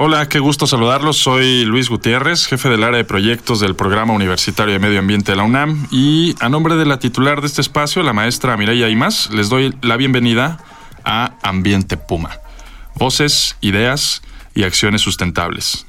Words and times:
Hola, 0.00 0.28
qué 0.28 0.38
gusto 0.38 0.68
saludarlos. 0.68 1.16
Soy 1.16 1.64
Luis 1.64 1.88
Gutiérrez, 1.88 2.46
jefe 2.46 2.68
del 2.68 2.84
área 2.84 2.98
de 2.98 3.04
proyectos 3.04 3.58
del 3.58 3.74
Programa 3.74 4.12
Universitario 4.12 4.72
de 4.72 4.78
Medio 4.78 5.00
Ambiente 5.00 5.32
de 5.32 5.36
la 5.36 5.42
UNAM 5.42 5.88
y 5.90 6.36
a 6.38 6.48
nombre 6.48 6.76
de 6.76 6.86
la 6.86 7.00
titular 7.00 7.40
de 7.40 7.48
este 7.48 7.62
espacio, 7.62 8.04
la 8.04 8.12
maestra 8.12 8.56
Mireya 8.56 8.88
Imas, 8.88 9.28
les 9.32 9.48
doy 9.48 9.74
la 9.82 9.96
bienvenida 9.96 10.58
a 11.04 11.32
Ambiente 11.42 11.96
Puma. 11.96 12.30
Voces, 12.94 13.56
ideas 13.60 14.22
y 14.54 14.62
acciones 14.62 15.02
sustentables. 15.02 15.84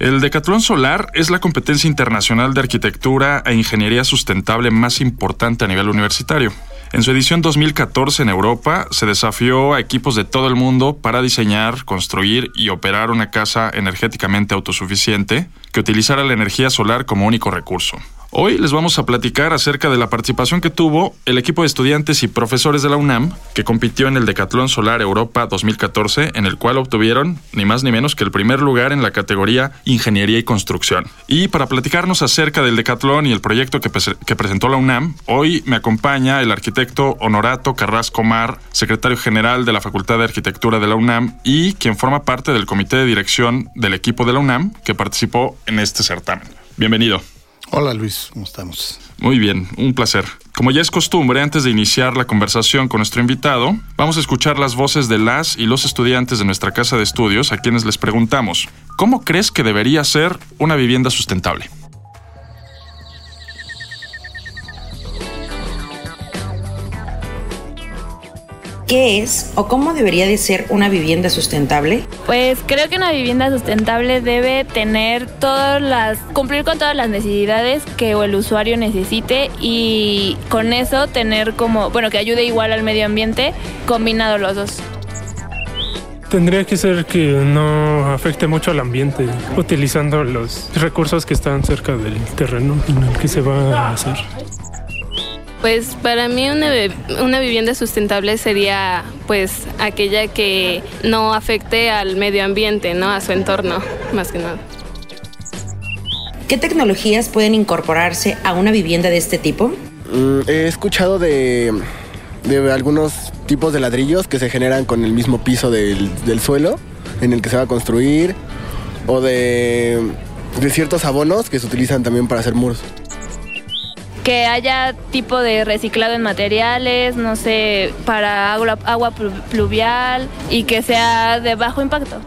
El 0.00 0.20
Decatlón 0.20 0.60
Solar 0.60 1.06
es 1.14 1.30
la 1.30 1.38
competencia 1.38 1.86
internacional 1.86 2.54
de 2.54 2.60
arquitectura 2.60 3.44
e 3.46 3.54
ingeniería 3.54 4.02
sustentable 4.02 4.72
más 4.72 5.00
importante 5.00 5.64
a 5.64 5.68
nivel 5.68 5.88
universitario. 5.88 6.52
En 6.90 7.02
su 7.02 7.10
edición 7.10 7.42
2014 7.42 8.22
en 8.22 8.30
Europa, 8.30 8.88
se 8.90 9.04
desafió 9.04 9.74
a 9.74 9.80
equipos 9.80 10.14
de 10.14 10.24
todo 10.24 10.48
el 10.48 10.56
mundo 10.56 10.96
para 10.96 11.20
diseñar, 11.20 11.84
construir 11.84 12.50
y 12.54 12.70
operar 12.70 13.10
una 13.10 13.30
casa 13.30 13.70
energéticamente 13.72 14.54
autosuficiente 14.54 15.48
que 15.70 15.80
utilizara 15.80 16.24
la 16.24 16.32
energía 16.32 16.70
solar 16.70 17.04
como 17.04 17.26
único 17.26 17.50
recurso. 17.50 17.98
Hoy 18.30 18.58
les 18.58 18.72
vamos 18.72 18.98
a 18.98 19.06
platicar 19.06 19.54
acerca 19.54 19.88
de 19.88 19.96
la 19.96 20.10
participación 20.10 20.60
que 20.60 20.68
tuvo 20.68 21.16
el 21.24 21.38
equipo 21.38 21.62
de 21.62 21.66
estudiantes 21.66 22.22
y 22.22 22.28
profesores 22.28 22.82
de 22.82 22.90
la 22.90 22.98
UNAM 22.98 23.32
que 23.54 23.64
compitió 23.64 24.06
en 24.06 24.18
el 24.18 24.26
Decatlón 24.26 24.68
Solar 24.68 25.00
Europa 25.00 25.46
2014, 25.46 26.32
en 26.34 26.44
el 26.44 26.58
cual 26.58 26.76
obtuvieron 26.76 27.38
ni 27.52 27.64
más 27.64 27.84
ni 27.84 27.90
menos 27.90 28.14
que 28.14 28.24
el 28.24 28.30
primer 28.30 28.60
lugar 28.60 28.92
en 28.92 29.02
la 29.02 29.12
categoría 29.12 29.72
Ingeniería 29.86 30.38
y 30.38 30.42
Construcción. 30.42 31.06
Y 31.26 31.48
para 31.48 31.68
platicarnos 31.68 32.20
acerca 32.20 32.62
del 32.62 32.76
Decatlón 32.76 33.24
y 33.24 33.32
el 33.32 33.40
proyecto 33.40 33.80
que, 33.80 33.88
presentó 34.36 34.68
la 34.68 34.76
UNAM, 34.76 35.14
hoy 35.24 35.62
me 35.64 35.76
acompaña 35.76 36.42
el 36.42 36.52
arquitecto 36.52 37.16
Honorato 37.20 37.76
Carrasco 37.76 38.24
Mar, 38.24 38.58
secretario 38.72 39.16
general 39.16 39.64
de 39.64 39.72
la 39.72 39.80
Facultad 39.80 40.18
de 40.18 40.24
Arquitectura 40.24 40.78
de 40.78 40.86
la 40.86 40.96
UNAM 40.96 41.38
y 41.44 41.72
quien 41.72 41.96
forma 41.96 42.24
parte 42.24 42.52
del 42.52 42.66
comité 42.66 42.98
de 42.98 43.06
dirección 43.06 43.70
del 43.74 43.94
equipo 43.94 44.26
de 44.26 44.34
la 44.34 44.38
UNAM 44.38 44.74
que 44.84 44.94
participó 44.94 45.56
en 45.64 45.78
este 45.78 46.02
certamen. 46.02 46.46
Bienvenido. 46.76 47.22
Hola 47.70 47.92
Luis, 47.92 48.30
¿cómo 48.32 48.44
estamos? 48.44 48.98
Muy 49.18 49.38
bien, 49.38 49.68
un 49.76 49.92
placer. 49.92 50.24
Como 50.54 50.70
ya 50.70 50.80
es 50.80 50.90
costumbre, 50.90 51.42
antes 51.42 51.64
de 51.64 51.70
iniciar 51.70 52.16
la 52.16 52.24
conversación 52.24 52.88
con 52.88 52.98
nuestro 52.98 53.20
invitado, 53.20 53.76
vamos 53.96 54.16
a 54.16 54.20
escuchar 54.20 54.58
las 54.58 54.74
voces 54.74 55.08
de 55.08 55.18
las 55.18 55.56
y 55.56 55.66
los 55.66 55.84
estudiantes 55.84 56.38
de 56.38 56.44
nuestra 56.44 56.72
casa 56.72 56.96
de 56.96 57.02
estudios 57.02 57.52
a 57.52 57.58
quienes 57.58 57.84
les 57.84 57.98
preguntamos, 57.98 58.68
¿cómo 58.96 59.22
crees 59.22 59.50
que 59.50 59.62
debería 59.62 60.02
ser 60.04 60.38
una 60.58 60.76
vivienda 60.76 61.10
sustentable? 61.10 61.68
¿Qué 68.88 69.20
es 69.20 69.52
o 69.54 69.68
cómo 69.68 69.92
debería 69.92 70.26
de 70.26 70.38
ser 70.38 70.64
una 70.70 70.88
vivienda 70.88 71.28
sustentable? 71.28 72.04
Pues 72.24 72.58
creo 72.64 72.88
que 72.88 72.96
una 72.96 73.12
vivienda 73.12 73.50
sustentable 73.50 74.22
debe 74.22 74.64
tener 74.64 75.26
todas 75.26 75.82
las, 75.82 76.16
cumplir 76.32 76.64
con 76.64 76.78
todas 76.78 76.96
las 76.96 77.10
necesidades 77.10 77.82
que 77.98 78.12
el 78.12 78.34
usuario 78.34 78.78
necesite 78.78 79.50
y 79.60 80.38
con 80.48 80.72
eso 80.72 81.06
tener 81.06 81.52
como, 81.52 81.90
bueno, 81.90 82.08
que 82.08 82.16
ayude 82.16 82.44
igual 82.44 82.72
al 82.72 82.82
medio 82.82 83.04
ambiente, 83.04 83.52
combinado 83.86 84.38
los 84.38 84.56
dos. 84.56 84.78
Tendría 86.30 86.64
que 86.64 86.78
ser 86.78 87.04
que 87.04 87.32
no 87.44 88.10
afecte 88.10 88.46
mucho 88.46 88.70
al 88.70 88.80
ambiente, 88.80 89.26
utilizando 89.58 90.24
los 90.24 90.70
recursos 90.74 91.26
que 91.26 91.34
están 91.34 91.62
cerca 91.62 91.94
del 91.94 92.18
terreno 92.36 92.74
en 92.88 93.02
el 93.02 93.18
que 93.18 93.28
se 93.28 93.42
va 93.42 93.88
a 93.88 93.92
hacer. 93.92 94.16
Pues 95.60 95.96
para 96.02 96.28
mí 96.28 96.48
una, 96.48 96.70
una, 97.20 97.40
vivienda 97.40 97.74
sustentable 97.74 98.38
sería 98.38 99.04
pues 99.26 99.62
aquella 99.80 100.28
que 100.28 100.82
no 101.02 101.34
afecte 101.34 101.90
al 101.90 102.16
medio 102.16 102.44
ambiente, 102.44 102.94
¿no? 102.94 103.10
A 103.10 103.20
su 103.20 103.32
entorno, 103.32 103.80
más 104.12 104.30
que 104.30 104.38
nada. 104.38 104.58
¿Qué 106.46 106.58
tecnologías 106.58 107.28
pueden 107.28 107.54
incorporarse 107.54 108.38
a 108.44 108.52
una 108.52 108.70
vivienda 108.70 109.10
de 109.10 109.16
este 109.16 109.36
tipo? 109.36 109.72
Mm, 110.12 110.48
he 110.48 110.68
escuchado 110.68 111.18
de, 111.18 111.72
de, 112.44 112.72
algunos 112.72 113.12
tipos 113.46 113.72
de 113.72 113.80
ladrillos 113.80 114.28
que 114.28 114.38
se 114.38 114.48
generan 114.48 114.84
con 114.84 115.04
el 115.04 115.12
mismo 115.12 115.42
piso 115.42 115.72
del, 115.72 116.08
del 116.24 116.40
suelo 116.40 116.78
en 117.20 117.32
el 117.32 117.42
que 117.42 117.50
se 117.50 117.56
va 117.56 117.64
a 117.64 117.66
construir 117.66 118.36
o 119.08 119.20
de, 119.20 120.00
de 120.60 120.70
ciertos 120.70 121.04
abonos 121.04 121.50
que 121.50 121.58
se 121.58 121.66
utilizan 121.66 122.02
también 122.04 122.28
para 122.28 122.40
hacer 122.40 122.54
muros 122.54 122.78
que 124.28 124.44
haya 124.44 124.94
tipo 125.10 125.38
de 125.38 125.64
reciclado 125.64 126.12
en 126.12 126.20
materiales, 126.20 127.16
no 127.16 127.34
sé, 127.34 127.94
para 128.04 128.52
agua, 128.52 129.10
pluvial 129.48 130.28
y 130.50 130.64
que 130.64 130.82
sea 130.82 131.40
de 131.40 131.54
bajo 131.54 131.80
impacto. 131.80 132.20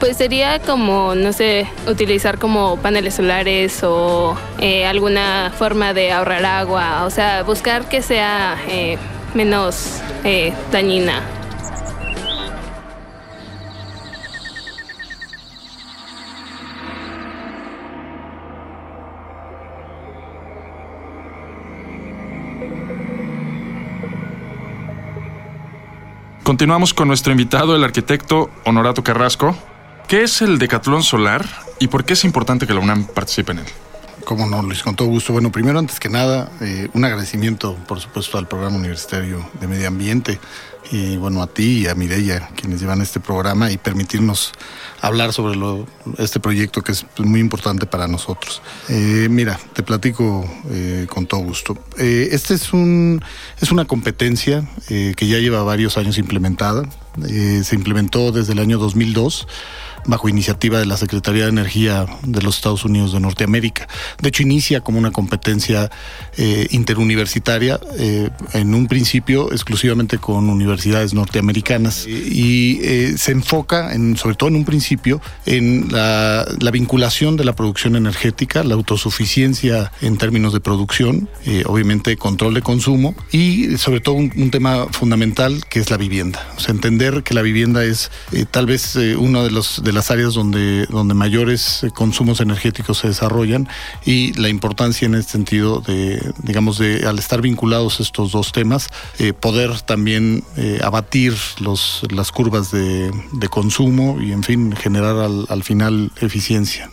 Pues 0.00 0.16
sería 0.16 0.58
como, 0.60 1.14
no 1.14 1.34
sé, 1.34 1.66
utilizar 1.86 2.38
como 2.38 2.78
paneles 2.78 3.16
solares 3.16 3.84
o 3.84 4.34
eh, 4.58 4.86
alguna 4.86 5.52
forma 5.58 5.92
de 5.92 6.10
ahorrar 6.12 6.46
agua, 6.46 7.04
o 7.04 7.10
sea, 7.10 7.42
buscar 7.42 7.86
que 7.90 8.00
sea 8.00 8.56
eh, 8.70 8.96
menos 9.34 10.00
eh, 10.24 10.54
dañina 10.72 11.20
Continuamos 26.56 26.94
con 26.94 27.08
nuestro 27.08 27.32
invitado, 27.32 27.76
el 27.76 27.84
arquitecto 27.84 28.48
Honorato 28.64 29.04
Carrasco. 29.04 29.54
¿Qué 30.08 30.22
es 30.22 30.40
el 30.40 30.58
Decatlón 30.58 31.02
Solar 31.02 31.44
y 31.80 31.88
por 31.88 32.06
qué 32.06 32.14
es 32.14 32.24
importante 32.24 32.66
que 32.66 32.72
la 32.72 32.80
UNAM 32.80 33.04
participe 33.08 33.52
en 33.52 33.58
él? 33.58 33.66
Cómo 34.26 34.44
no, 34.44 34.60
Luis, 34.60 34.82
con 34.82 34.96
todo 34.96 35.06
gusto. 35.06 35.32
Bueno, 35.32 35.52
primero, 35.52 35.78
antes 35.78 36.00
que 36.00 36.08
nada, 36.08 36.50
eh, 36.60 36.88
un 36.94 37.04
agradecimiento, 37.04 37.76
por 37.86 38.00
supuesto, 38.00 38.38
al 38.38 38.48
Programa 38.48 38.76
Universitario 38.76 39.48
de 39.60 39.68
Medio 39.68 39.86
Ambiente 39.86 40.40
y, 40.90 41.16
bueno, 41.16 41.40
a 41.44 41.46
ti 41.46 41.82
y 41.82 41.86
a 41.86 41.94
Mireya, 41.94 42.48
quienes 42.56 42.80
llevan 42.80 43.00
este 43.00 43.20
programa 43.20 43.70
y 43.70 43.76
permitirnos 43.76 44.50
hablar 45.00 45.32
sobre 45.32 45.56
este 46.18 46.40
proyecto 46.40 46.82
que 46.82 46.90
es 46.90 47.06
muy 47.18 47.38
importante 47.38 47.86
para 47.86 48.08
nosotros. 48.08 48.62
Eh, 48.88 49.28
mira, 49.30 49.60
te 49.74 49.84
platico 49.84 50.44
eh, 50.70 51.06
con 51.08 51.26
todo 51.26 51.42
gusto. 51.42 51.78
Este 51.96 52.54
es, 52.54 52.72
un, 52.72 53.22
es 53.60 53.70
una 53.70 53.84
competencia 53.84 54.68
que 54.88 55.26
ya 55.28 55.38
lleva 55.38 55.62
varios 55.62 55.98
años 55.98 56.18
implementada. 56.18 56.82
se 57.16 57.76
implementó 57.76 58.32
desde 58.32 58.54
el 58.54 58.58
año 58.58 58.78
2002 58.78 59.46
bajo 60.06 60.28
iniciativa 60.28 60.78
de 60.78 60.86
la 60.86 60.96
Secretaría 60.96 61.44
de 61.44 61.50
Energía 61.50 62.06
de 62.22 62.42
los 62.42 62.56
Estados 62.56 62.84
Unidos 62.84 63.12
de 63.12 63.20
Norteamérica. 63.20 63.88
De 64.20 64.28
hecho, 64.28 64.42
inicia 64.42 64.80
como 64.80 64.98
una 64.98 65.10
competencia 65.10 65.90
eh, 66.36 66.66
interuniversitaria, 66.70 67.80
eh, 67.98 68.30
en 68.52 68.74
un 68.74 68.86
principio 68.86 69.52
exclusivamente 69.52 70.18
con 70.18 70.48
universidades 70.48 71.14
norteamericanas, 71.14 72.06
y 72.06 72.80
eh, 72.82 73.14
se 73.16 73.32
enfoca, 73.32 73.94
en, 73.94 74.16
sobre 74.16 74.36
todo 74.36 74.48
en 74.48 74.56
un 74.56 74.64
principio, 74.64 75.20
en 75.44 75.88
la, 75.90 76.46
vinculación 76.72 77.36
de 77.36 77.44
la 77.44 77.54
producción 77.54 77.96
energética, 77.96 78.62
la 78.62 78.74
autosuficiencia 78.74 79.90
en 80.02 80.18
términos 80.18 80.52
de 80.52 80.60
producción, 80.60 81.26
obviamente 81.64 82.18
control 82.18 82.52
de 82.52 82.60
consumo, 82.60 83.14
y 83.32 83.78
sobre 83.78 84.00
todo 84.00 84.16
un, 84.16 84.50
tema 84.50 84.88
fundamental 84.92 85.64
que 85.70 85.80
es 85.80 85.90
la 85.90 85.96
vivienda. 85.96 86.46
O 86.58 86.70
entender 86.70 87.22
que 87.22 87.32
la 87.32 87.40
vivienda 87.40 87.82
es 87.82 88.10
tal 88.50 88.66
vez 88.66 88.96
uno 89.16 89.42
de 89.42 89.50
los 89.50 89.82
las 89.96 90.10
áreas 90.10 90.34
donde, 90.34 90.86
donde 90.86 91.14
mayores 91.14 91.82
eh, 91.82 91.90
consumos 91.90 92.40
energéticos 92.40 92.98
se 92.98 93.08
desarrollan 93.08 93.68
y 94.04 94.32
la 94.34 94.48
importancia 94.48 95.06
en 95.06 95.14
este 95.14 95.32
sentido 95.32 95.80
de, 95.80 96.32
digamos, 96.42 96.78
de 96.78 97.06
al 97.06 97.18
estar 97.18 97.40
vinculados 97.40 97.98
estos 97.98 98.30
dos 98.30 98.52
temas, 98.52 98.88
eh, 99.18 99.32
poder 99.32 99.80
también 99.80 100.44
eh, 100.56 100.78
abatir 100.82 101.34
los, 101.60 102.02
las 102.10 102.30
curvas 102.30 102.70
de, 102.70 103.10
consumo 103.50 104.20
y, 104.20 104.32
en 104.32 104.42
fin, 104.42 104.74
generar 104.76 105.16
al, 105.16 105.46
al 105.48 105.62
final 105.62 106.12
eficiencia. 106.20 106.90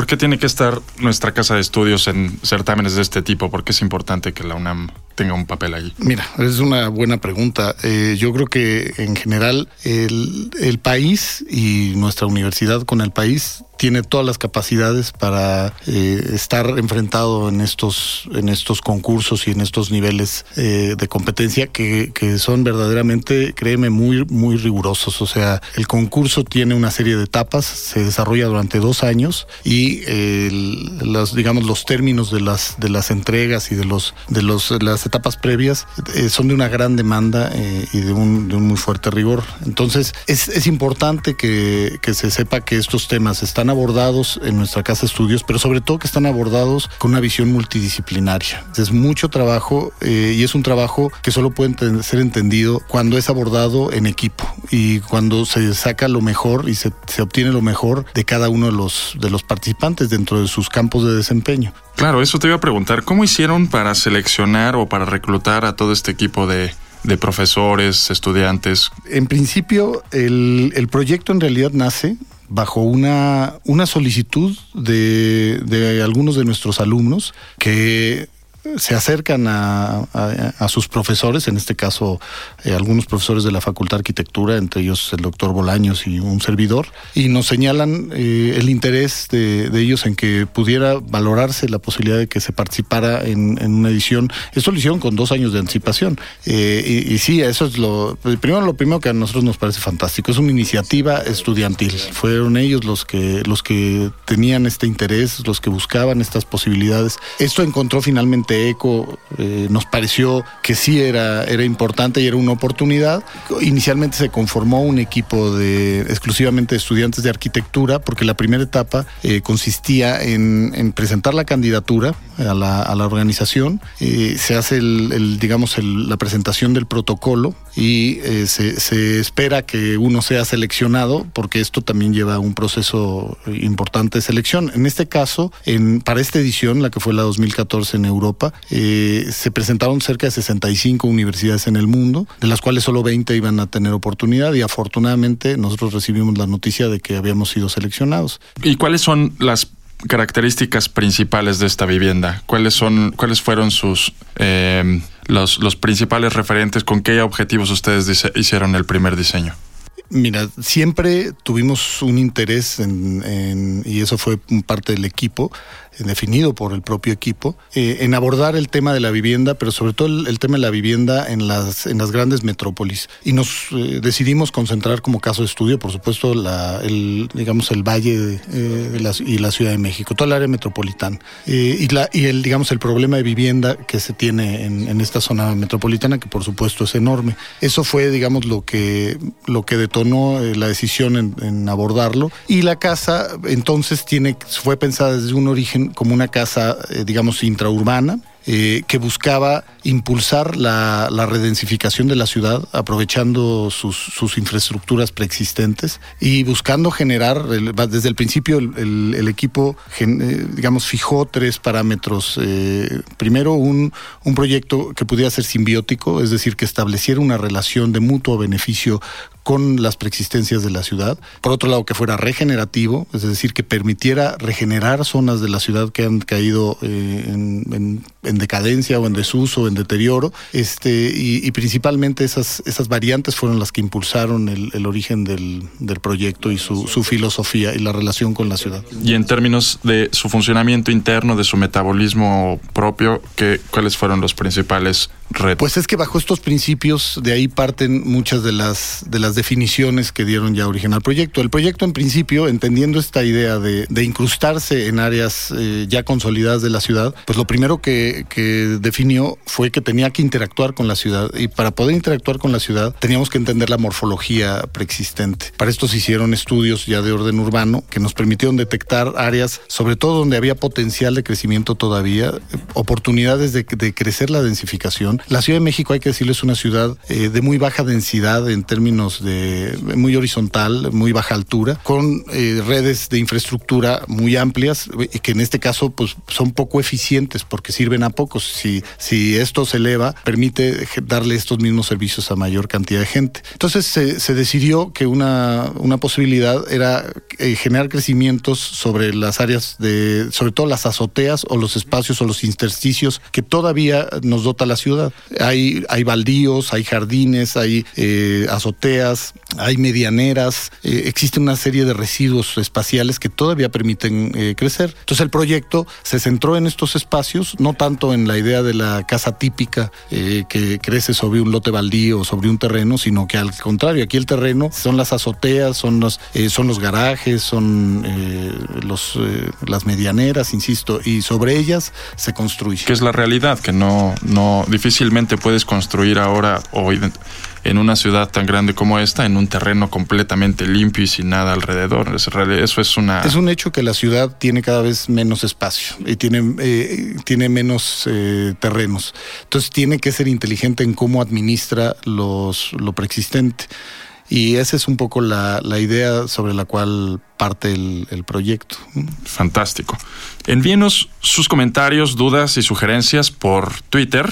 ¿Por 0.00 0.06
qué 0.06 0.16
tiene 0.16 0.38
que 0.38 0.46
estar 0.46 0.80
nuestra 1.00 1.34
casa 1.34 1.56
de 1.56 1.60
estudios 1.60 2.08
en 2.08 2.40
certámenes 2.42 2.94
de 2.94 3.02
este 3.02 3.20
tipo? 3.20 3.50
¿Por 3.50 3.64
qué 3.64 3.72
es 3.72 3.82
importante 3.82 4.32
que 4.32 4.44
la 4.44 4.54
UNAM 4.54 4.88
tenga 5.14 5.34
un 5.34 5.44
papel 5.44 5.74
ahí? 5.74 5.92
Mira, 5.98 6.26
es 6.38 6.58
una 6.58 6.88
buena 6.88 7.18
pregunta. 7.18 7.76
Eh, 7.82 8.16
yo 8.18 8.32
creo 8.32 8.46
que 8.46 8.94
en 8.96 9.14
general 9.14 9.68
el, 9.84 10.48
el 10.58 10.78
país 10.78 11.44
y 11.50 11.92
nuestra 11.96 12.26
universidad 12.26 12.84
con 12.84 13.02
el 13.02 13.10
país 13.10 13.62
tiene 13.80 14.02
todas 14.02 14.26
las 14.26 14.36
capacidades 14.36 15.10
para 15.10 15.72
eh, 15.86 16.32
estar 16.34 16.78
enfrentado 16.78 17.48
en 17.48 17.62
estos, 17.62 18.28
en 18.34 18.50
estos 18.50 18.82
concursos 18.82 19.48
y 19.48 19.52
en 19.52 19.62
estos 19.62 19.90
niveles 19.90 20.44
eh, 20.58 20.96
de 20.98 21.08
competencia 21.08 21.66
que, 21.66 22.12
son 22.36 22.62
verdaderamente, 22.62 23.54
créeme, 23.54 23.88
muy, 23.88 24.26
muy 24.26 24.58
rigurosos. 24.58 25.22
O 25.22 25.26
sea, 25.26 25.62
el 25.76 25.86
concurso 25.86 26.44
tiene 26.44 26.74
una 26.74 26.90
serie 26.90 27.16
de 27.16 27.24
etapas, 27.24 27.64
se 27.64 28.04
desarrolla 28.04 28.48
durante 28.48 28.80
dos 28.80 29.02
años 29.02 29.46
y 29.64 30.04
el, 30.04 30.98
los, 30.98 31.34
digamos, 31.34 31.64
los 31.64 31.86
términos 31.86 32.30
de 32.30 32.42
las, 32.42 32.76
de 32.80 32.90
las 32.90 33.10
entregas 33.10 33.72
y 33.72 33.76
de 33.76 33.86
los, 33.86 34.12
de 34.28 34.42
los, 34.42 34.70
las 34.82 35.06
etapas 35.06 35.38
previas 35.38 35.86
eh, 36.16 36.28
son 36.28 36.48
de 36.48 36.54
una 36.54 36.68
gran 36.68 36.96
demanda 36.96 37.50
eh, 37.54 37.86
y 37.94 38.00
de 38.00 38.12
un, 38.12 38.48
de 38.48 38.56
un, 38.56 38.66
muy 38.66 38.76
fuerte 38.76 39.10
rigor. 39.10 39.42
Entonces, 39.64 40.12
es, 40.26 40.48
es 40.48 40.66
importante 40.66 41.34
que, 41.34 41.98
que 42.02 42.12
se 42.12 42.30
sepa 42.30 42.60
que 42.60 42.76
estos 42.76 43.08
temas 43.08 43.42
están 43.42 43.69
abordados 43.70 44.40
en 44.44 44.56
nuestra 44.56 44.82
casa 44.82 45.02
de 45.02 45.06
estudios, 45.06 45.42
pero 45.42 45.58
sobre 45.58 45.80
todo 45.80 45.98
que 45.98 46.06
están 46.06 46.26
abordados 46.26 46.90
con 46.98 47.12
una 47.12 47.20
visión 47.20 47.50
multidisciplinaria. 47.52 48.64
Es 48.76 48.92
mucho 48.92 49.28
trabajo 49.28 49.92
eh, 50.00 50.34
y 50.36 50.42
es 50.42 50.54
un 50.54 50.62
trabajo 50.62 51.10
que 51.22 51.30
solo 51.30 51.50
puede 51.50 52.02
ser 52.02 52.20
entendido 52.20 52.80
cuando 52.88 53.16
es 53.16 53.28
abordado 53.30 53.92
en 53.92 54.06
equipo 54.06 54.52
y 54.70 55.00
cuando 55.00 55.46
se 55.46 55.74
saca 55.74 56.08
lo 56.08 56.20
mejor 56.20 56.68
y 56.68 56.74
se, 56.74 56.92
se 57.06 57.22
obtiene 57.22 57.52
lo 57.52 57.62
mejor 57.62 58.04
de 58.14 58.24
cada 58.24 58.48
uno 58.48 58.66
de 58.66 58.72
los, 58.72 59.16
de 59.20 59.30
los 59.30 59.42
participantes 59.42 60.10
dentro 60.10 60.40
de 60.40 60.48
sus 60.48 60.68
campos 60.68 61.04
de 61.04 61.14
desempeño. 61.14 61.72
Claro, 61.96 62.22
eso 62.22 62.38
te 62.38 62.46
iba 62.46 62.56
a 62.56 62.60
preguntar, 62.60 63.04
¿cómo 63.04 63.24
hicieron 63.24 63.68
para 63.68 63.94
seleccionar 63.94 64.76
o 64.76 64.88
para 64.88 65.04
reclutar 65.04 65.64
a 65.64 65.76
todo 65.76 65.92
este 65.92 66.10
equipo 66.10 66.46
de, 66.46 66.72
de 67.02 67.18
profesores, 67.18 68.10
estudiantes? 68.10 68.90
En 69.06 69.26
principio, 69.26 70.02
el, 70.10 70.72
el 70.74 70.88
proyecto 70.88 71.32
en 71.32 71.40
realidad 71.40 71.72
nace 71.72 72.16
bajo 72.50 72.80
una, 72.82 73.54
una 73.64 73.86
solicitud 73.86 74.56
de, 74.74 75.60
de 75.64 76.02
algunos 76.02 76.34
de 76.36 76.44
nuestros 76.44 76.80
alumnos 76.80 77.32
que 77.58 78.28
se 78.76 78.94
acercan 78.94 79.46
a, 79.46 80.00
a, 80.58 80.68
sus 80.68 80.88
profesores, 80.88 81.48
en 81.48 81.56
este 81.56 81.74
caso 81.74 82.20
eh, 82.64 82.74
algunos 82.74 83.06
profesores 83.06 83.42
de 83.42 83.52
la 83.52 83.60
Facultad 83.60 83.96
de 83.96 84.00
Arquitectura, 84.00 84.56
entre 84.56 84.82
ellos 84.82 85.12
el 85.12 85.20
doctor 85.22 85.52
Bolaños 85.52 86.06
y 86.06 86.20
un 86.20 86.40
servidor, 86.40 86.88
y 87.14 87.28
nos 87.28 87.46
señalan 87.46 88.10
eh, 88.12 88.56
el 88.58 88.68
interés 88.68 89.28
de, 89.30 89.70
ellos 89.80 90.04
en 90.04 90.14
que 90.14 90.46
pudiera 90.46 90.98
valorarse 91.00 91.68
la 91.68 91.78
posibilidad 91.78 92.18
de 92.18 92.28
que 92.28 92.40
se 92.40 92.52
participara 92.52 93.22
en, 93.26 93.58
una 93.62 93.88
edición. 93.88 94.30
Esto 94.52 94.72
lo 94.72 94.78
hicieron 94.78 95.00
con 95.00 95.16
dos 95.16 95.32
años 95.32 95.52
de 95.52 95.58
anticipación. 95.58 96.18
Eh, 96.44 97.04
y, 97.08 97.14
y, 97.14 97.18
sí, 97.18 97.40
eso 97.40 97.64
es 97.64 97.78
lo 97.78 98.18
primero, 98.40 98.60
lo 98.60 98.74
primero 98.74 99.00
que 99.00 99.08
a 99.08 99.12
nosotros 99.14 99.44
nos 99.44 99.56
parece 99.56 99.80
fantástico. 99.80 100.30
Es 100.30 100.38
una 100.38 100.50
iniciativa 100.50 101.18
estudiantil. 101.18 101.92
Fueron 101.92 102.56
ellos 102.58 102.84
los 102.84 103.06
que, 103.06 103.42
los 103.46 103.62
que 103.62 104.10
tenían 104.26 104.66
este 104.66 104.86
interés, 104.86 105.46
los 105.46 105.60
que 105.60 105.70
buscaban 105.70 106.20
estas 106.20 106.44
posibilidades. 106.44 107.18
Esto 107.38 107.62
encontró 107.62 108.02
finalmente 108.02 108.49
eco 108.50 109.18
eh, 109.38 109.66
nos 109.70 109.84
pareció 109.86 110.44
que 110.62 110.74
sí 110.74 111.00
era, 111.00 111.44
era 111.44 111.64
importante 111.64 112.20
y 112.20 112.26
era 112.26 112.36
una 112.36 112.52
oportunidad. 112.52 113.22
Inicialmente 113.60 114.16
se 114.16 114.28
conformó 114.28 114.82
un 114.82 114.98
equipo 114.98 115.56
de 115.56 116.00
exclusivamente 116.02 116.74
de 116.74 116.78
estudiantes 116.78 117.24
de 117.24 117.30
arquitectura 117.30 117.98
porque 117.98 118.24
la 118.24 118.34
primera 118.34 118.62
etapa 118.62 119.06
eh, 119.22 119.40
consistía 119.40 120.22
en, 120.22 120.72
en, 120.74 120.92
presentar 120.92 121.34
la 121.34 121.44
candidatura 121.44 122.14
a 122.38 122.54
la, 122.54 122.82
a 122.82 122.94
organización, 123.04 123.80
eh, 124.00 124.36
se 124.38 124.54
hace 124.54 124.76
el, 124.76 125.38
digamos 125.38 125.76
la 125.78 126.16
presentación 126.16 126.74
del 126.74 126.86
protocolo 126.86 127.54
y 127.76 128.18
eh, 128.20 128.46
se, 128.46 129.20
espera 129.20 129.62
que 129.62 129.96
uno 129.96 130.22
sea 130.22 130.44
seleccionado 130.44 131.26
porque 131.32 131.60
esto 131.60 131.82
también 131.82 132.12
lleva 132.12 132.38
un 132.38 132.54
proceso 132.54 133.38
importante 133.46 134.18
de 134.18 134.22
selección. 134.22 134.70
En 134.74 134.86
este 134.86 135.06
caso, 135.06 135.52
para 136.04 136.20
esta 136.20 136.38
edición, 136.38 136.82
la 136.82 136.90
que 136.90 137.00
fue 137.00 137.12
la 137.12 137.22
2014 137.22 137.96
en 137.96 138.04
Europa, 138.40 138.54
eh, 138.70 139.26
se 139.30 139.50
presentaron 139.50 140.00
cerca 140.00 140.26
de 140.26 140.30
65 140.30 141.06
universidades 141.06 141.66
en 141.66 141.76
el 141.76 141.86
mundo, 141.86 142.26
de 142.40 142.46
las 142.46 142.60
cuales 142.60 142.84
solo 142.84 143.02
20 143.02 143.36
iban 143.36 143.60
a 143.60 143.66
tener 143.66 143.92
oportunidad 143.92 144.52
y 144.54 144.62
afortunadamente 144.62 145.56
nosotros 145.56 145.92
recibimos 145.92 146.38
la 146.38 146.46
noticia 146.46 146.88
de 146.88 147.00
que 147.00 147.16
habíamos 147.16 147.50
sido 147.50 147.68
seleccionados. 147.68 148.40
¿Y 148.62 148.76
cuáles 148.76 149.02
son 149.02 149.34
las 149.38 149.68
características 150.06 150.88
principales 150.88 151.58
de 151.58 151.66
esta 151.66 151.84
vivienda? 151.86 152.42
¿Cuáles 152.46 152.74
son, 152.74 153.12
cuáles 153.12 153.42
fueron 153.42 153.70
sus 153.70 154.12
eh, 154.36 155.02
los, 155.26 155.58
los 155.58 155.76
principales 155.76 156.32
referentes? 156.32 156.84
¿Con 156.84 157.02
qué 157.02 157.20
objetivos 157.20 157.70
ustedes 157.70 158.06
dice, 158.06 158.32
hicieron 158.34 158.74
el 158.74 158.84
primer 158.84 159.16
diseño? 159.16 159.54
Mira, 160.12 160.48
siempre 160.60 161.30
tuvimos 161.44 162.02
un 162.02 162.18
interés 162.18 162.80
en, 162.80 163.22
en, 163.22 163.82
y 163.86 164.00
eso 164.00 164.18
fue 164.18 164.38
parte 164.66 164.92
del 164.92 165.04
equipo, 165.04 165.52
definido 165.98 166.54
por 166.54 166.72
el 166.72 166.82
propio 166.82 167.12
equipo, 167.12 167.56
eh, 167.74 167.98
en 168.00 168.14
abordar 168.14 168.56
el 168.56 168.68
tema 168.68 168.92
de 168.92 169.00
la 169.00 169.10
vivienda, 169.10 169.54
pero 169.54 169.72
sobre 169.72 169.92
todo 169.92 170.08
el, 170.08 170.26
el, 170.26 170.38
tema 170.38 170.56
de 170.56 170.62
la 170.62 170.70
vivienda 170.70 171.30
en 171.30 171.48
las, 171.48 171.86
en 171.86 171.98
las 171.98 172.10
grandes 172.10 172.42
metrópolis. 172.42 173.08
Y 173.24 173.32
nos 173.32 173.68
eh, 173.72 174.00
decidimos 174.02 174.52
concentrar 174.52 175.02
como 175.02 175.20
caso 175.20 175.42
de 175.42 175.46
estudio, 175.46 175.78
por 175.78 175.92
supuesto, 175.92 176.34
la, 176.34 176.80
el, 176.82 177.28
digamos, 177.34 177.70
el 177.70 177.82
Valle 177.82 178.40
eh, 178.52 178.56
de 178.92 179.00
la, 179.00 179.12
y 179.18 179.38
la 179.38 179.50
Ciudad 179.50 179.72
de 179.72 179.78
México, 179.78 180.14
toda 180.14 180.26
el 180.26 180.32
área 180.34 180.48
metropolitana. 180.48 181.18
Eh, 181.46 181.76
y, 181.80 181.88
la, 181.88 182.08
y 182.12 182.26
el, 182.26 182.42
digamos, 182.42 182.70
el 182.72 182.78
problema 182.78 183.16
de 183.16 183.22
vivienda 183.22 183.76
que 183.76 184.00
se 184.00 184.12
tiene 184.12 184.64
en, 184.64 184.88
en, 184.88 185.00
esta 185.00 185.20
zona 185.20 185.54
metropolitana, 185.54 186.18
que 186.18 186.28
por 186.28 186.44
supuesto 186.44 186.84
es 186.84 186.94
enorme. 186.94 187.36
Eso 187.60 187.84
fue, 187.84 188.10
digamos, 188.10 188.44
lo 188.44 188.64
que, 188.64 189.18
lo 189.46 189.64
que 189.64 189.76
detonó 189.76 190.40
la 190.40 190.68
decisión 190.68 191.16
en, 191.16 191.34
en 191.42 191.68
abordarlo. 191.68 192.30
Y 192.48 192.62
la 192.62 192.78
casa, 192.78 193.28
entonces, 193.44 194.04
tiene, 194.04 194.36
fue 194.48 194.76
pensada 194.76 195.16
desde 195.16 195.34
un 195.34 195.48
origen 195.48 195.79
como 195.88 196.14
una 196.14 196.28
casa, 196.28 196.76
eh, 196.90 197.04
digamos, 197.04 197.42
intraurbana, 197.42 198.18
eh, 198.52 198.82
que 198.88 198.98
buscaba 198.98 199.62
impulsar 199.84 200.56
la, 200.56 201.08
redensificación 201.30 202.08
de 202.08 202.16
la 202.16 202.26
ciudad, 202.26 202.68
aprovechando 202.72 203.70
sus, 203.70 203.96
sus 203.96 204.38
infraestructuras 204.38 205.12
preexistentes 205.12 206.00
y 206.18 206.42
buscando 206.42 206.90
generar, 206.90 207.46
desde 207.46 208.08
el 208.08 208.16
principio 208.16 208.58
el, 208.58 209.28
equipo, 209.28 209.76
eh, 210.00 210.46
digamos, 210.52 210.84
fijó 210.84 211.26
tres 211.26 211.60
parámetros. 211.60 212.40
Eh, 212.42 213.02
primero, 213.18 213.52
un, 213.52 213.92
proyecto 214.34 214.94
que 214.96 215.04
pudiera 215.04 215.30
ser 215.30 215.44
simbiótico, 215.44 216.20
es 216.20 216.30
decir, 216.30 216.56
que 216.56 216.64
estableciera 216.64 217.20
una 217.20 217.38
relación 217.38 217.92
de 217.92 218.00
mutuo 218.00 218.36
beneficio 218.36 219.00
con 219.44 219.82
las 219.82 219.96
preexistencias 219.96 220.62
de 220.62 220.70
la 220.70 220.82
ciudad. 220.82 221.18
Por 221.40 221.52
otro 221.52 221.68
lado, 221.68 221.84
que 221.84 221.94
fuera 221.94 222.16
regenerativo, 222.16 223.06
es 223.12 223.22
decir, 223.22 223.52
que 223.52 223.62
permitiera 223.62 224.36
regenerar 224.38 225.04
zonas 225.04 225.40
de 225.40 225.48
la 225.48 225.60
ciudad 225.60 225.90
que 225.90 226.04
han 226.04 226.20
caído 226.20 226.78
en, 226.82 227.64
en, 227.72 228.04
en, 228.22 228.39
decadencia 228.40 228.98
o 228.98 229.06
en 229.06 229.12
desuso, 229.12 229.68
en 229.68 229.74
deterioro. 229.74 230.32
Este, 230.52 231.12
y, 231.14 231.46
y, 231.46 231.50
principalmente 231.52 232.24
esas, 232.24 232.62
esas 232.66 232.88
variantes 232.88 233.36
fueron 233.36 233.58
las 233.58 233.72
que 233.72 233.80
impulsaron 233.80 234.48
el, 234.48 234.70
el 234.72 234.86
origen 234.86 235.24
del, 235.24 235.68
del, 235.78 236.00
proyecto 236.00 236.50
y 236.50 236.58
su, 236.58 236.88
su, 236.88 237.04
filosofía 237.04 237.74
y 237.74 237.78
la 237.78 237.92
relación 237.92 238.34
con 238.34 238.48
la 238.48 238.56
ciudad. 238.56 238.82
Y 239.04 239.14
en 239.14 239.24
términos 239.24 239.78
de 239.82 240.08
su 240.12 240.28
funcionamiento 240.28 240.90
interno, 240.90 241.36
de 241.36 241.44
su 241.44 241.56
metabolismo 241.56 242.60
propio, 242.72 243.22
¿qué, 243.36 243.60
¿cuáles 243.70 243.96
fueron 243.96 244.20
los 244.20 244.34
principales 244.34 245.10
retos? 245.30 245.58
Pues 245.58 245.76
es 245.76 245.86
que 245.86 245.96
bajo 245.96 246.18
estos 246.18 246.40
principios 246.40 247.20
de 247.22 247.32
ahí 247.32 247.48
parten 247.48 248.02
muchas 248.08 248.42
de 248.42 248.52
las, 248.52 249.04
de 249.08 249.18
las 249.18 249.34
definiciones 249.34 250.12
que 250.12 250.24
dieron 250.24 250.54
ya 250.54 250.66
origen 250.66 250.94
al 250.94 251.02
proyecto. 251.02 251.40
El 251.40 251.50
proyecto 251.50 251.84
en 251.84 251.92
principio, 251.92 252.48
entendiendo 252.48 252.98
esta 252.98 253.22
idea 253.22 253.58
de, 253.58 253.86
de 253.88 254.04
incrustarse 254.04 254.86
en 254.86 254.98
áreas 254.98 255.52
eh, 255.56 255.86
ya 255.88 256.02
consolidadas 256.02 256.62
de 256.62 256.70
la 256.70 256.80
ciudad, 256.80 257.14
pues 257.26 257.36
lo 257.36 257.46
primero 257.46 257.78
que, 257.78 258.19
que, 258.28 258.78
definió 258.80 259.38
fue 259.46 259.70
que 259.70 259.80
tenía 259.80 260.10
que 260.10 260.22
interactuar 260.22 260.74
con 260.74 260.88
la 260.88 260.96
ciudad 260.96 261.30
y 261.34 261.48
para 261.48 261.70
poder 261.70 261.94
interactuar 261.94 262.38
con 262.38 262.52
la 262.52 262.60
ciudad 262.60 262.94
teníamos 262.98 263.30
que 263.30 263.38
entender 263.38 263.70
la 263.70 263.78
morfología 263.78 264.62
preexistente. 264.72 265.52
Para 265.56 265.70
esto 265.70 265.88
se 265.88 265.98
hicieron 265.98 266.34
estudios 266.34 266.86
ya 266.86 267.02
de 267.02 267.12
orden 267.12 267.38
urbano 267.38 267.84
que 267.90 268.00
nos 268.00 268.14
permitieron 268.14 268.56
detectar 268.56 269.14
áreas, 269.16 269.60
sobre 269.68 269.96
todo 269.96 270.18
donde 270.18 270.36
había 270.36 270.54
potencial 270.54 271.14
de 271.14 271.22
crecimiento 271.22 271.74
todavía, 271.74 272.32
oportunidades 272.74 273.52
de, 273.52 273.64
de 273.64 273.94
crecer 273.94 274.30
la 274.30 274.42
densificación. 274.42 275.22
La 275.28 275.42
Ciudad 275.42 275.58
de 275.58 275.64
México, 275.64 275.92
hay 275.92 276.00
que 276.00 276.10
decirlo, 276.10 276.32
es 276.32 276.42
una 276.42 276.54
ciudad 276.54 276.96
eh, 277.08 277.28
de 277.28 277.42
muy 277.42 277.58
baja 277.58 277.84
densidad 277.84 278.50
en 278.50 278.64
términos 278.64 279.22
de 279.22 279.78
muy 279.96 280.16
horizontal, 280.16 280.90
muy 280.92 281.12
baja 281.12 281.34
altura, 281.34 281.80
con 281.82 282.24
eh, 282.32 282.62
redes 282.66 283.08
de 283.08 283.18
infraestructura 283.18 284.02
muy 284.06 284.36
amplias 284.36 284.88
y 285.12 285.18
que 285.20 285.32
en 285.32 285.40
este 285.40 285.58
caso 285.58 285.90
pues 285.90 286.16
son 286.28 286.52
poco 286.52 286.80
eficientes 286.80 287.44
porque 287.44 287.72
sirven 287.72 288.02
a 288.02 288.09
pocos. 288.12 288.44
Si, 288.44 288.82
si 288.98 289.36
esto 289.36 289.64
se 289.64 289.78
eleva, 289.78 290.14
permite 290.24 290.86
darle 291.02 291.34
estos 291.34 291.58
mismos 291.58 291.86
servicios 291.86 292.30
a 292.30 292.36
mayor 292.36 292.68
cantidad 292.68 293.00
de 293.00 293.06
gente. 293.06 293.42
Entonces 293.52 293.86
se, 293.86 294.34
decidió 294.34 294.92
que 294.92 295.06
una, 295.06 295.70
una 295.76 295.98
posibilidad 295.98 296.70
era 296.72 297.04
eh, 297.38 297.56
generar 297.56 297.88
crecimientos 297.88 298.58
sobre 298.58 299.14
las 299.14 299.40
áreas 299.40 299.76
de, 299.78 300.28
sobre 300.30 300.52
todo 300.52 300.66
las 300.66 300.86
azoteas 300.86 301.44
o 301.48 301.56
los 301.56 301.76
espacios 301.76 302.20
o 302.22 302.24
los 302.24 302.44
intersticios 302.44 303.20
que 303.32 303.42
todavía 303.42 304.08
nos 304.22 304.44
dota 304.44 304.66
la 304.66 304.76
ciudad. 304.76 305.12
Hay, 305.40 305.84
hay 305.88 306.04
baldíos, 306.04 306.72
hay 306.72 306.84
jardines, 306.84 307.56
hay 307.56 307.84
eh, 307.96 308.46
azoteas, 308.50 309.34
hay 309.58 309.76
medianeras, 309.76 310.70
eh, 310.82 311.02
existe 311.06 311.40
una 311.40 311.56
serie 311.56 311.84
de 311.84 311.92
residuos 311.92 312.56
espaciales 312.58 313.18
que 313.18 313.28
todavía 313.28 313.68
permiten 313.70 314.54
crecer. 314.56 314.94
Entonces 315.00 315.20
el 315.20 315.30
proyecto 315.30 315.86
se 316.02 316.20
centró 316.20 316.56
en 316.56 316.66
estos 316.66 316.96
espacios, 316.96 317.56
no 317.58 317.74
tanto 317.74 317.99
en 318.12 318.26
la 318.26 318.38
idea 318.38 318.62
de 318.62 318.74
la 318.74 319.04
casa 319.06 319.38
típica 319.38 319.92
eh, 320.10 320.44
que 320.48 320.78
crece 320.78 321.14
sobre 321.14 321.40
un 321.40 321.50
lote 321.52 321.70
baldío 321.70 322.20
o 322.20 322.24
sobre 322.24 322.48
un 322.48 322.58
terreno, 322.58 322.98
sino 322.98 323.26
que 323.26 323.38
al 323.38 323.54
contrario, 323.56 324.04
aquí 324.04 324.16
el 324.16 324.26
terreno 324.26 324.70
son 324.72 324.96
las 324.96 325.12
azoteas, 325.12 325.76
son 325.76 326.00
los, 326.00 326.20
eh, 326.34 326.48
son 326.48 326.66
los 326.66 326.78
garajes, 326.80 327.42
son 327.42 328.04
eh, 328.06 328.52
los, 328.82 329.18
las 329.66 329.86
medianeras, 329.86 330.54
insisto, 330.54 331.00
y 331.04 331.22
sobre 331.22 331.56
ellas 331.56 331.92
se 332.16 332.32
construye. 332.32 332.84
Que 332.84 332.92
es 332.92 333.02
la 333.02 333.12
realidad, 333.12 333.58
que 333.58 333.72
no, 333.72 334.14
no 334.22 334.64
difícilmente 334.68 335.36
puedes 335.36 335.64
construir 335.64 336.18
ahora 336.18 336.62
o 336.72 336.92
en 337.64 337.78
una 337.78 337.96
ciudad 337.96 338.30
tan 338.30 338.46
grande 338.46 338.74
como 338.74 338.98
esta, 338.98 339.26
en 339.26 339.36
un 339.36 339.46
terreno 339.46 339.90
completamente 339.90 340.66
limpio 340.66 341.04
y 341.04 341.06
sin 341.06 341.28
nada 341.28 341.52
alrededor. 341.52 342.14
Eso 342.14 342.80
es 342.80 342.96
una... 342.96 343.20
Es 343.22 343.34
un 343.34 343.48
hecho 343.48 343.72
que 343.72 343.82
la 343.82 343.94
ciudad 343.94 344.36
tiene 344.38 344.62
cada 344.62 344.82
vez 344.82 345.08
menos 345.08 345.44
espacio 345.44 345.96
y 346.06 346.16
tiene, 346.16 346.54
eh, 346.58 347.16
tiene 347.24 347.48
menos 347.48 348.04
eh, 348.06 348.54
terrenos. 348.58 349.14
Entonces 349.42 349.70
tiene 349.70 349.98
que 349.98 350.12
ser 350.12 350.28
inteligente 350.28 350.84
en 350.84 350.94
cómo 350.94 351.20
administra 351.20 351.96
los, 352.04 352.72
lo 352.72 352.92
preexistente. 352.92 353.66
Y 354.32 354.56
esa 354.56 354.76
es 354.76 354.86
un 354.86 354.96
poco 354.96 355.20
la, 355.20 355.60
la 355.64 355.80
idea 355.80 356.28
sobre 356.28 356.54
la 356.54 356.64
cual 356.64 357.20
parte 357.36 357.72
el, 357.72 358.06
el 358.10 358.22
proyecto. 358.22 358.76
Fantástico. 359.24 359.98
Envíenos 360.46 361.08
sus 361.20 361.48
comentarios, 361.48 362.14
dudas 362.14 362.56
y 362.56 362.62
sugerencias 362.62 363.32
por 363.32 363.82
Twitter 363.90 364.28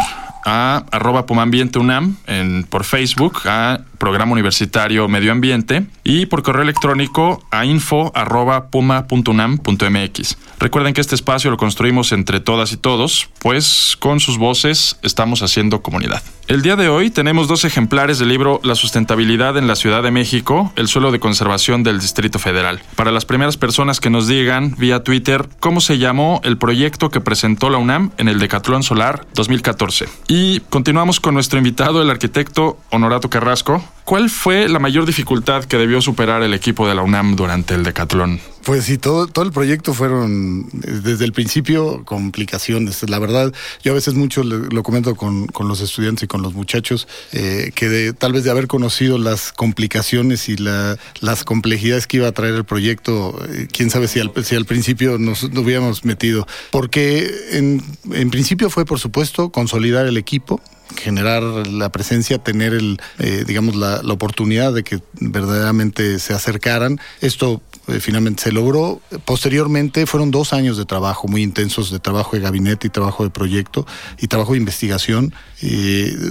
a 0.48 0.86
arroba 0.92 1.26
Pumambiente 1.26 1.78
UNAM, 1.78 2.16
en, 2.26 2.64
por 2.64 2.84
Facebook 2.84 3.42
a 3.44 3.80
Programa 3.98 4.32
Universitario 4.32 5.06
Medio 5.06 5.30
Ambiente 5.30 5.84
y 6.04 6.24
por 6.24 6.42
correo 6.42 6.62
electrónico 6.62 7.44
a 7.50 7.66
info 7.66 8.10
arroba 8.14 8.68
puma.unam.mx. 8.68 10.38
Recuerden 10.58 10.94
que 10.94 11.02
este 11.02 11.16
espacio 11.16 11.50
lo 11.50 11.58
construimos 11.58 12.12
entre 12.12 12.40
todas 12.40 12.72
y 12.72 12.78
todos, 12.78 13.28
pues 13.40 13.96
con 13.98 14.20
sus 14.20 14.38
voces 14.38 14.98
estamos 15.02 15.42
haciendo 15.42 15.82
comunidad. 15.82 16.22
El 16.48 16.62
día 16.62 16.76
de 16.76 16.88
hoy 16.88 17.10
tenemos 17.10 17.46
dos 17.46 17.66
ejemplares 17.66 18.18
del 18.18 18.30
libro 18.30 18.58
La 18.64 18.74
sustentabilidad 18.74 19.58
en 19.58 19.66
la 19.66 19.76
Ciudad 19.76 20.02
de 20.02 20.10
México, 20.10 20.72
el 20.76 20.88
suelo 20.88 21.12
de 21.12 21.20
conservación 21.20 21.82
del 21.82 22.00
Distrito 22.00 22.38
Federal. 22.38 22.80
Para 22.96 23.12
las 23.12 23.26
primeras 23.26 23.58
personas 23.58 24.00
que 24.00 24.08
nos 24.08 24.28
digan 24.28 24.74
vía 24.78 25.04
Twitter 25.04 25.46
cómo 25.60 25.82
se 25.82 25.98
llamó 25.98 26.40
el 26.44 26.56
proyecto 26.56 27.10
que 27.10 27.20
presentó 27.20 27.68
la 27.68 27.76
UNAM 27.76 28.12
en 28.16 28.28
el 28.28 28.38
Decatlón 28.38 28.82
Solar 28.82 29.26
2014. 29.34 30.06
Y 30.26 30.60
continuamos 30.70 31.20
con 31.20 31.34
nuestro 31.34 31.58
invitado, 31.58 32.00
el 32.00 32.08
arquitecto 32.08 32.78
Honorato 32.88 33.28
Carrasco. 33.28 33.84
¿Cuál 34.06 34.30
fue 34.30 34.70
la 34.70 34.78
mayor 34.78 35.04
dificultad 35.04 35.64
que 35.64 35.76
debió 35.76 36.00
superar 36.00 36.42
el 36.42 36.54
equipo 36.54 36.88
de 36.88 36.94
la 36.94 37.02
UNAM 37.02 37.36
durante 37.36 37.74
el 37.74 37.82
Decatlón? 37.82 38.40
Pues 38.68 38.84
sí, 38.84 38.98
todo, 38.98 39.26
todo 39.28 39.46
el 39.46 39.50
proyecto 39.50 39.94
fueron 39.94 40.68
eh, 40.86 41.00
desde 41.02 41.24
el 41.24 41.32
principio 41.32 42.04
complicaciones. 42.04 43.02
La 43.08 43.18
verdad, 43.18 43.50
yo 43.82 43.92
a 43.92 43.94
veces 43.94 44.12
mucho 44.12 44.44
lo 44.44 44.82
comento 44.82 45.16
con, 45.16 45.46
con 45.46 45.68
los 45.68 45.80
estudiantes 45.80 46.24
y 46.24 46.26
con 46.26 46.42
los 46.42 46.52
muchachos, 46.52 47.08
eh, 47.32 47.72
que 47.74 47.88
de, 47.88 48.12
tal 48.12 48.34
vez 48.34 48.44
de 48.44 48.50
haber 48.50 48.66
conocido 48.66 49.16
las 49.16 49.54
complicaciones 49.54 50.50
y 50.50 50.58
la- 50.58 50.98
las 51.20 51.44
complejidades 51.44 52.06
que 52.06 52.18
iba 52.18 52.28
a 52.28 52.32
traer 52.32 52.56
el 52.56 52.66
proyecto, 52.66 53.42
eh, 53.48 53.68
quién 53.72 53.88
sabe 53.88 54.06
si 54.06 54.20
al, 54.20 54.32
si 54.44 54.54
al 54.54 54.66
principio 54.66 55.16
nos, 55.16 55.50
nos 55.50 55.64
hubiéramos 55.64 56.04
metido. 56.04 56.46
Porque 56.70 57.26
en, 57.52 57.82
en 58.12 58.28
principio 58.28 58.68
fue, 58.68 58.84
por 58.84 58.98
supuesto, 58.98 59.48
consolidar 59.50 60.04
el 60.06 60.18
equipo, 60.18 60.60
generar 60.96 61.42
la 61.42 61.90
presencia, 61.90 62.36
tener 62.38 62.74
el, 62.74 63.00
eh, 63.18 63.44
digamos, 63.46 63.76
la, 63.76 64.02
la 64.02 64.12
oportunidad 64.12 64.74
de 64.74 64.84
que 64.84 65.00
verdaderamente 65.20 66.18
se 66.18 66.34
acercaran. 66.34 66.98
Esto 67.20 67.62
eh, 67.88 68.00
finalmente 68.00 68.42
se 68.42 68.52
logró. 68.52 69.00
Posteriormente 69.24 70.06
fueron 70.06 70.30
dos 70.30 70.52
años 70.52 70.76
de 70.76 70.84
trabajo 70.84 71.28
muy 71.28 71.42
intensos, 71.42 71.90
de 71.90 71.98
trabajo 71.98 72.36
de 72.36 72.42
gabinete 72.42 72.86
y 72.86 72.90
trabajo 72.90 73.24
de 73.24 73.30
proyecto 73.30 73.86
y 74.18 74.28
trabajo 74.28 74.52
de 74.52 74.58
investigación. 74.58 75.32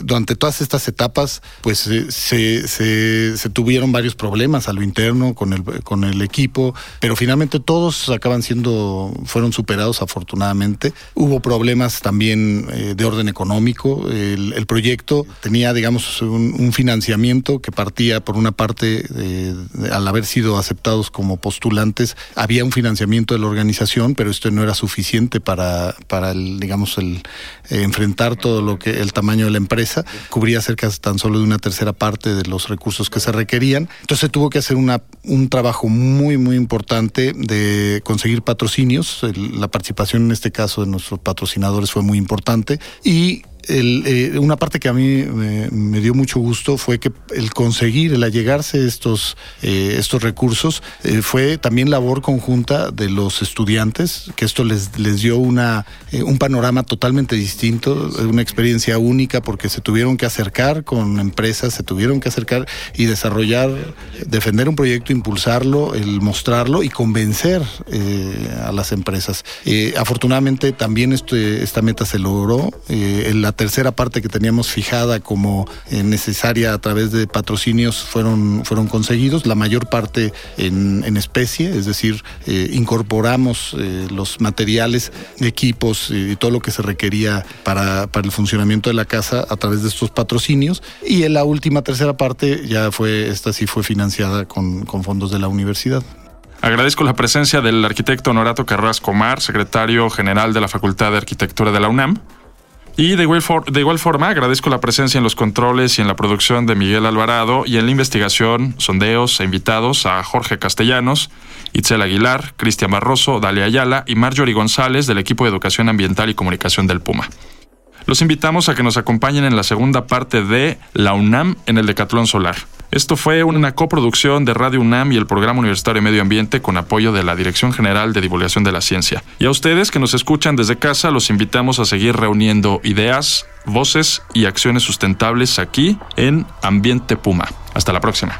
Durante 0.04 0.36
todas 0.36 0.62
estas 0.62 0.88
etapas, 0.88 1.42
pues 1.62 1.88
eh, 1.88 2.12
se, 2.12 2.68
se, 2.68 3.50
tuvieron 3.50 3.92
varios 3.92 4.16
problemas 4.16 4.70
a 4.70 4.74
lo 4.74 4.82
interno 4.82 5.34
con 5.34 5.54
el, 5.54 5.64
con 5.84 6.04
el 6.04 6.22
equipo, 6.22 6.74
pero 7.02 7.16
finalmente 7.16 7.60
todos 7.60 8.10
acaban 8.10 8.42
siendo, 8.42 9.14
fueron 9.26 9.52
superados 9.52 10.02
afortunadamente. 10.02 10.94
Hubo 11.14 11.42
problemas 11.42 12.02
también 12.02 12.68
eh, 12.72 12.94
de 12.96 13.06
orden 13.06 13.28
económico. 13.28 14.10
El, 14.10 14.66
proyecto 14.68 15.26
tenía, 15.42 15.74
digamos, 15.74 16.22
un, 16.22 16.54
un 16.60 16.74
financiamiento 16.74 17.60
que 17.60 17.72
partía 17.72 18.20
por 18.20 18.36
una 18.36 18.52
parte, 18.52 19.06
al 19.92 20.08
haber 20.08 20.26
sido 20.26 20.58
aceptados 20.58 21.10
como 21.10 21.38
postulantes, 21.48 22.18
había 22.36 22.66
un 22.66 22.74
financiamiento 22.74 23.34
de 23.34 23.40
la 23.40 23.48
organización, 23.48 24.16
pero 24.16 24.30
esto 24.30 24.52
no 24.52 24.64
era 24.64 24.74
suficiente 24.74 25.40
para, 25.40 25.96
para 26.08 26.32
el, 26.32 26.60
digamos, 26.60 26.98
el 26.98 27.24
eh, 27.70 27.84
enfrentar 27.84 28.36
todo 28.36 28.62
lo 28.62 28.78
que 28.78 29.00
el 29.00 29.14
tamaño 29.14 29.46
de 29.46 29.52
la 29.52 29.58
empresa. 29.58 30.04
Cubría 30.30 30.60
cerca 30.60 30.90
tan 31.00 31.20
solo 31.20 31.40
de 31.40 31.46
una 31.46 31.58
tercera 31.58 31.94
parte 31.94 32.36
de 32.36 32.44
los 32.44 32.68
recursos 32.68 33.10
que 33.10 33.22
se 33.22 33.32
requerían. 33.32 33.88
Entonces 34.02 34.30
tuvo 34.30 34.50
que 34.50 34.58
hacer 34.58 34.76
una, 34.76 35.02
un 35.24 35.48
trabajo 35.48 35.88
muy, 35.88 36.38
muy 36.38 36.58
importante 36.58 37.32
de 37.34 38.02
conseguir 38.04 38.42
patrocinios. 38.42 39.22
La 39.54 39.70
participación 39.70 40.26
en 40.26 40.32
este 40.32 40.52
caso 40.52 40.84
de 40.84 40.92
nuestros 40.92 41.22
patrocinadores 41.22 41.92
fue 41.92 42.02
muy 42.02 42.18
importante 42.18 42.78
y 43.06 43.44
eh, 43.70 44.38
una 44.40 44.56
parte 44.56 44.80
que 44.80 44.88
a 44.88 44.94
mí 44.94 45.24
me, 45.24 46.00
dio 46.00 46.14
mucho 46.14 46.40
gusto 46.40 46.78
fue 46.78 47.00
que 47.00 47.12
el 47.36 47.52
conseguir, 47.54 48.14
el 48.14 48.24
allegarse 48.24 48.86
estos, 48.86 49.36
eh, 49.62 49.96
estos 50.00 50.24
recursos, 50.24 50.82
eh, 51.04 51.22
fue 51.22 51.58
también 51.58 51.90
labor 51.90 52.22
conjunta 52.22 52.92
de 52.92 53.10
los 53.10 53.42
estudiantes, 53.42 54.32
que 54.36 54.46
esto 54.46 54.64
les, 54.64 54.98
les 54.98 55.22
dio 55.22 55.38
una, 55.38 55.86
un 56.14 56.38
panorama 56.38 56.84
totalmente 56.84 57.36
distinto, 57.36 58.12
una 58.28 58.42
experiencia 58.42 58.98
única, 58.98 59.42
porque 59.42 59.70
se 59.70 59.82
tuvieron 59.82 60.18
que 60.18 60.26
acercar 60.26 60.84
con 60.84 61.20
empresas, 61.20 61.74
se 61.74 61.84
tuvieron 61.84 62.20
que 62.20 62.30
acercar 62.30 62.68
y 62.96 63.06
desarrollar, 63.06 63.70
defender 64.26 64.70
un 64.70 64.76
proyecto, 64.76 65.12
impulsarlo, 65.12 65.94
el 65.94 66.22
mostrarlo 66.22 66.84
y 66.84 66.90
convencer 66.90 67.62
a 68.64 68.72
las 68.72 68.92
empresas. 68.92 69.44
Afortunadamente 69.98 70.72
también 70.72 71.14
este, 71.14 71.64
esta 71.64 71.82
meta 71.82 72.06
se 72.06 72.20
logró. 72.20 72.72
Tercera 73.58 73.92
parte 73.92 74.22
que 74.22 74.30
teníamos 74.30 74.70
fijada 74.70 75.20
como 75.20 75.68
eh, 75.92 76.04
necesaria 76.04 76.74
a 76.74 76.78
través 76.78 77.12
de 77.12 77.28
patrocinios 77.28 77.98
fueron, 77.98 78.64
fueron 78.64 78.88
conseguidos, 78.88 79.46
la 79.46 79.56
mayor 79.56 79.90
parte 79.90 80.32
en, 80.58 81.04
en 81.04 81.18
especie, 81.18 81.78
es 81.78 81.86
decir, 81.86 82.24
eh, 82.46 82.70
incorporamos 82.72 83.76
eh, 83.78 84.08
los 84.10 84.40
materiales, 84.40 85.12
equipos 85.42 86.10
y 86.12 86.38
todo 86.38 86.52
lo 86.52 86.62
que 86.62 86.72
se 86.72 86.82
requería 86.82 87.46
para, 87.64 88.08
para 88.08 88.26
el 88.26 88.32
funcionamiento 88.32 88.90
de 88.90 88.94
la 88.94 89.06
casa 89.06 89.46
a 89.50 89.58
través 89.58 89.82
de 89.82 89.90
estos 89.90 90.12
patrocinios. 90.12 90.84
Y 91.06 91.24
en 91.24 91.34
la 91.34 91.44
última 91.44 91.82
tercera 91.82 92.16
parte 92.16 92.68
ya 92.68 92.92
fue, 92.92 93.28
esta 93.28 93.52
sí 93.52 93.68
fue 93.68 93.84
financiada 93.84 94.46
con, 94.46 94.86
con 94.86 95.04
fondos 95.04 95.32
de 95.32 95.40
la 95.40 95.48
universidad. 95.48 96.04
Agradezco 96.62 97.04
la 97.04 97.14
presencia 97.14 97.62
del 97.62 97.84
arquitecto 97.86 98.32
Honorato 98.32 98.66
Carrasco 98.66 99.14
Mar, 99.14 99.42
secretario 99.42 100.10
general 100.10 100.54
de 100.54 100.62
la 100.62 100.68
Facultad 100.68 101.12
de 101.12 101.18
Arquitectura 101.18 101.72
de 101.72 101.80
la 101.80 101.88
UNAM. 101.88 102.20
Y 103.00 103.16
de 103.16 103.24
igual, 103.24 104.00
forma 104.00 104.30
agradezco 104.30 104.72
la 104.72 104.82
presencia 104.82 105.20
en 105.20 105.24
los 105.24 105.36
controles 105.36 106.00
y 106.00 106.02
en 106.02 106.08
la 106.08 106.16
producción 106.16 106.66
de 106.66 106.74
Miguel 106.74 107.06
Alvarado 107.06 107.64
y 107.64 107.78
en 107.78 107.86
la 107.86 107.92
investigación, 107.92 108.74
sondeos 108.80 109.40
e 109.40 109.44
invitados 109.44 110.08
a 110.08 110.24
Jorge 110.24 110.58
Castellanos, 110.58 111.30
Itzel 111.74 112.02
Aguilar, 112.02 112.56
Cristian 112.58 112.90
Barroso, 112.90 113.40
Dalia 113.40 113.66
Ayala 113.66 114.04
y 114.08 114.16
Marjorie 114.16 114.56
González 114.56 115.06
del 115.06 115.20
equipo 115.20 115.44
de 115.44 115.52
Educación 115.52 115.90
Ambiental 115.90 116.32
y 116.32 116.34
Comunicación 116.34 116.88
del 116.88 117.02
Puma. 117.02 117.30
Los 118.08 118.24
invitamos 118.24 118.68
a 118.68 118.74
que 118.74 118.82
nos 118.82 118.98
acompañen 118.98 119.44
en 119.44 119.56
la 119.56 119.62
segunda 119.64 120.08
parte 120.08 120.44
de 120.44 120.80
La 120.94 121.14
UNAM 121.14 121.56
en 121.68 121.78
el 121.78 121.86
Decatlón 121.86 122.26
Solar. 122.26 122.56
Esto 122.92 123.18
fue 123.18 123.44
una 123.44 123.74
coproducción 123.74 124.46
de 124.46 124.54
Radio 124.54 124.80
UNAM 124.80 125.12
y 125.12 125.18
el 125.18 125.28
Programa 125.28 125.60
Universitario 125.60 126.02
de 126.02 126.10
Medio 126.10 126.22
Ambiente 126.22 126.62
con 126.62 126.78
apoyo 126.78 127.12
de 127.12 127.24
la 127.24 127.36
Dirección 127.36 127.74
General 127.74 128.14
de 128.14 128.22
Divulgación 128.22 128.64
de 128.64 128.72
la 128.72 128.82
Ciencia. 128.82 129.24
Y 129.40 129.46
a 129.46 129.52
ustedes 129.52 129.92
que 129.92 130.00
nos 130.00 130.14
escuchan 130.14 130.56
desde 130.56 130.78
casa, 130.78 131.12
los 131.12 131.30
invitamos 131.30 131.80
a 131.80 131.86
seguir 131.86 132.16
reuniendo 132.16 132.80
ideas, 132.84 133.46
voces 133.66 134.22
y 134.34 134.46
acciones 134.46 134.84
sustentables 134.84 135.60
aquí 135.60 135.98
en 136.16 136.46
Ambiente 136.62 137.18
Puma. 137.18 137.48
Hasta 137.74 137.92
la 137.92 138.00
próxima. 138.00 138.40